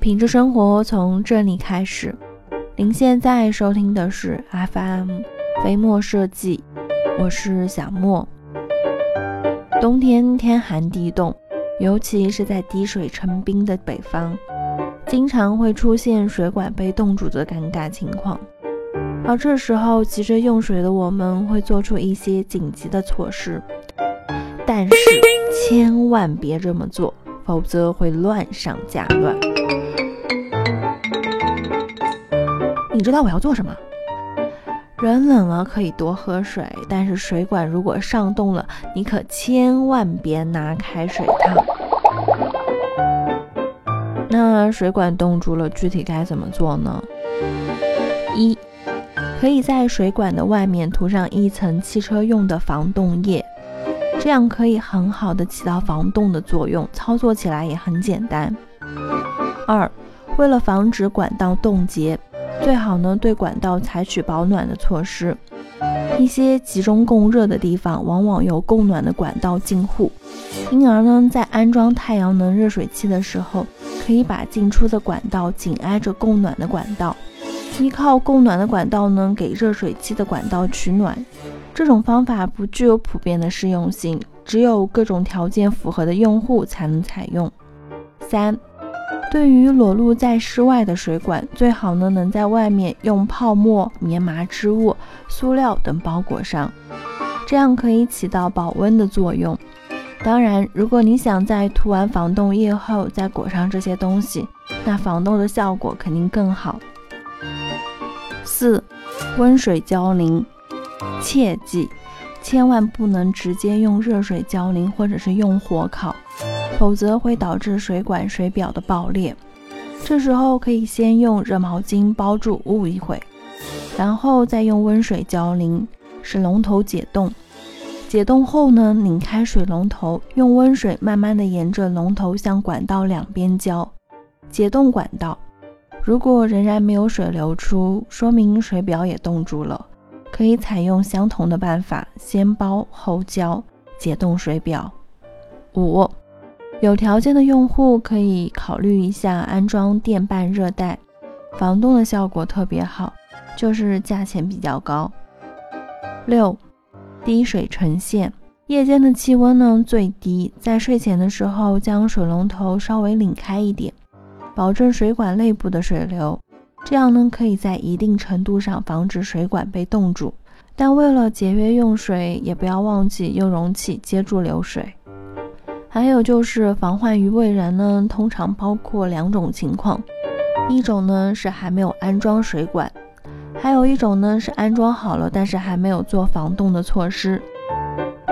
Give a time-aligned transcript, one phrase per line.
[0.00, 2.14] 品质生活从这里开始。
[2.76, 5.22] 您现在收听的是 FM
[5.64, 6.62] 飞墨设计，
[7.18, 8.26] 我是小莫。
[9.80, 11.34] 冬天天寒地冻，
[11.80, 14.38] 尤其是在滴水成冰的北方，
[15.06, 18.38] 经常会出现水管被冻住的尴尬情况。
[19.24, 23.60] 而这时候急着用水的我们，会做出一些紧急的措施，
[24.64, 24.94] 但是
[25.68, 27.12] 千万别这么做，
[27.44, 29.36] 否则会乱上加乱。
[32.92, 33.74] 你知道我要做什么？
[35.00, 41.56] 人冷了可以多喝水，但是水管如果上冻了，你可千万别拿开水烫。
[44.28, 47.00] 那水管冻住了，具体该怎么做呢？
[48.34, 48.58] 一，
[49.40, 53.44] 可以在水管的外面涂上一层汽车用的防冻液，
[54.20, 58.54] 这样可以很好的起到防冻的作用，操作起来也很简单。
[59.68, 59.90] 二，
[60.38, 62.18] 为了防止管道冻结。
[62.62, 65.36] 最好呢，对管道采取保暖的措施。
[66.18, 70.10] 一些集中供热的地方，往往有供暖的管道进户，
[70.70, 73.66] 因而呢，在安装太阳能热水器的时候，
[74.04, 77.14] 可以把进出的管道紧挨着供暖的管道，
[77.78, 81.14] 依靠供暖的管道呢，给热水器的管道取暖。
[81.74, 87.52] 这种方法不具有普遍的适用性，只有各种条件符合的用户才能采用。
[88.18, 88.58] 三。
[89.30, 94.96] 对于裸露在室外的水管，最好呢能在外面用泡沫、棉麻织物、
[95.28, 96.72] 塑料等包裹上，
[97.46, 99.56] 这样可以起到保温的作用。
[100.24, 104.48] 当然，如果你想在涂完防冻液后再裹上这些东西，
[104.84, 106.80] 那防冻的效果肯定更好。
[108.42, 108.82] 四、
[109.36, 110.44] 温水浇淋，
[111.20, 111.88] 切记，
[112.42, 116.16] 千万不能直接用热水浇淋，或者是用火烤。
[116.78, 119.34] 否则会导致水管水表的爆裂。
[120.04, 123.20] 这时候可以先用热毛巾包住捂一会，
[123.96, 125.86] 然后再用温水浇淋，
[126.22, 127.30] 使龙头解冻。
[128.08, 133.90] 解冻后呢，拧开水龙头，用温水慢慢的沿着龙头向管道两边浇，
[134.48, 135.36] 解冻管道。
[136.02, 139.84] 如果仍然没有水流出，说明水表也冻住了。
[140.30, 143.62] 可以采用相同的办法，先包后浇，
[143.98, 144.90] 解冻水表。
[145.74, 146.08] 五。
[146.80, 150.96] 有条件的用户可以考虑一下安装电半热带，
[151.54, 153.12] 防冻的效果特别好，
[153.56, 155.10] 就是价钱比较高。
[156.26, 156.56] 六，
[157.24, 158.32] 滴水成线，
[158.68, 163.92] 夜间的气温呢最低，在睡前的时候将水龙头稍微拧开一点，
[164.54, 166.38] 保证水管内部的水流，
[166.84, 170.32] 这样呢可以在一定程度上防止水管被冻住。
[170.76, 174.94] 但为了节约用水，也不要忘记用容器接住流水。
[176.00, 180.00] 还有就是防患于未然呢，通常包括两种情况，
[180.68, 182.88] 一种呢是还没有安装水管，
[183.60, 187.42] 还有一种呢是安装好了，但是还没有做防冻的措施。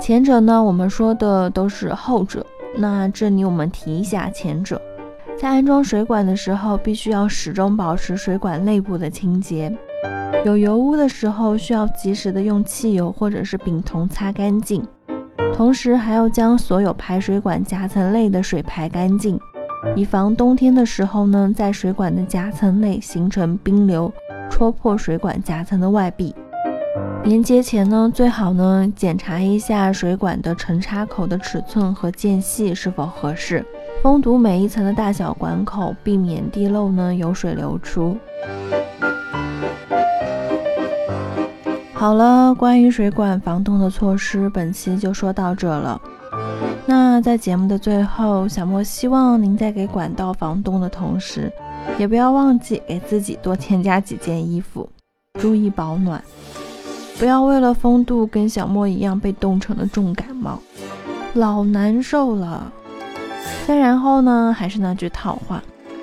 [0.00, 2.44] 前者呢，我们说的都是后者。
[2.76, 4.82] 那这里我们提一下前者，
[5.38, 9.72] 在安装水管的时候，必须要始终保持水管内部的清洁，
[10.44, 14.84] 有油污的时候需要及时的用汽油或者是丙酮擦干净。
[15.62, 19.38] 同时还要将所有排水管夹层内的水排干净，
[19.94, 24.12] 以防冬天的时候呢，在水管的夹层内形成冰流，
[24.50, 26.34] 戳破水管夹层的外壁。
[27.22, 33.64] 连接前呢，最好呢检查一下水管的承插口的尺寸和间隙是否合适，
[34.02, 38.16] 封堵每一层的大小管口，避免地漏呢有水流出。
[42.02, 46.02] 好了，关于水管防冻的措施，本期就说到这了。
[46.84, 51.48] 那在节目的最后，小莫希望您在给管道防冻的同时，
[51.98, 54.90] 也不要忘记给自己多添加几件衣服，
[55.38, 56.20] 注意保暖，
[57.20, 60.58] 不要为了风度跟小莫一样被冻成了重感冒，
[61.34, 62.72] 老难受了。
[63.64, 65.62] 再然后呢，还是那句套话。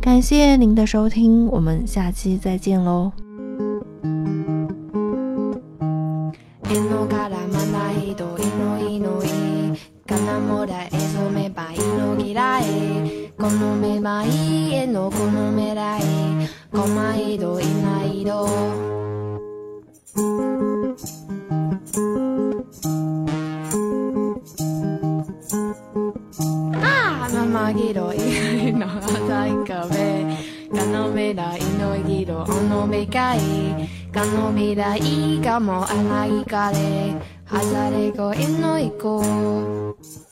[0.00, 3.12] 感谢您的收听，我们下期再见喽。
[32.08, 33.38] 色の未来
[34.10, 37.14] がの未来がもあ洗い枯れ
[37.44, 40.27] 離れ声の行こう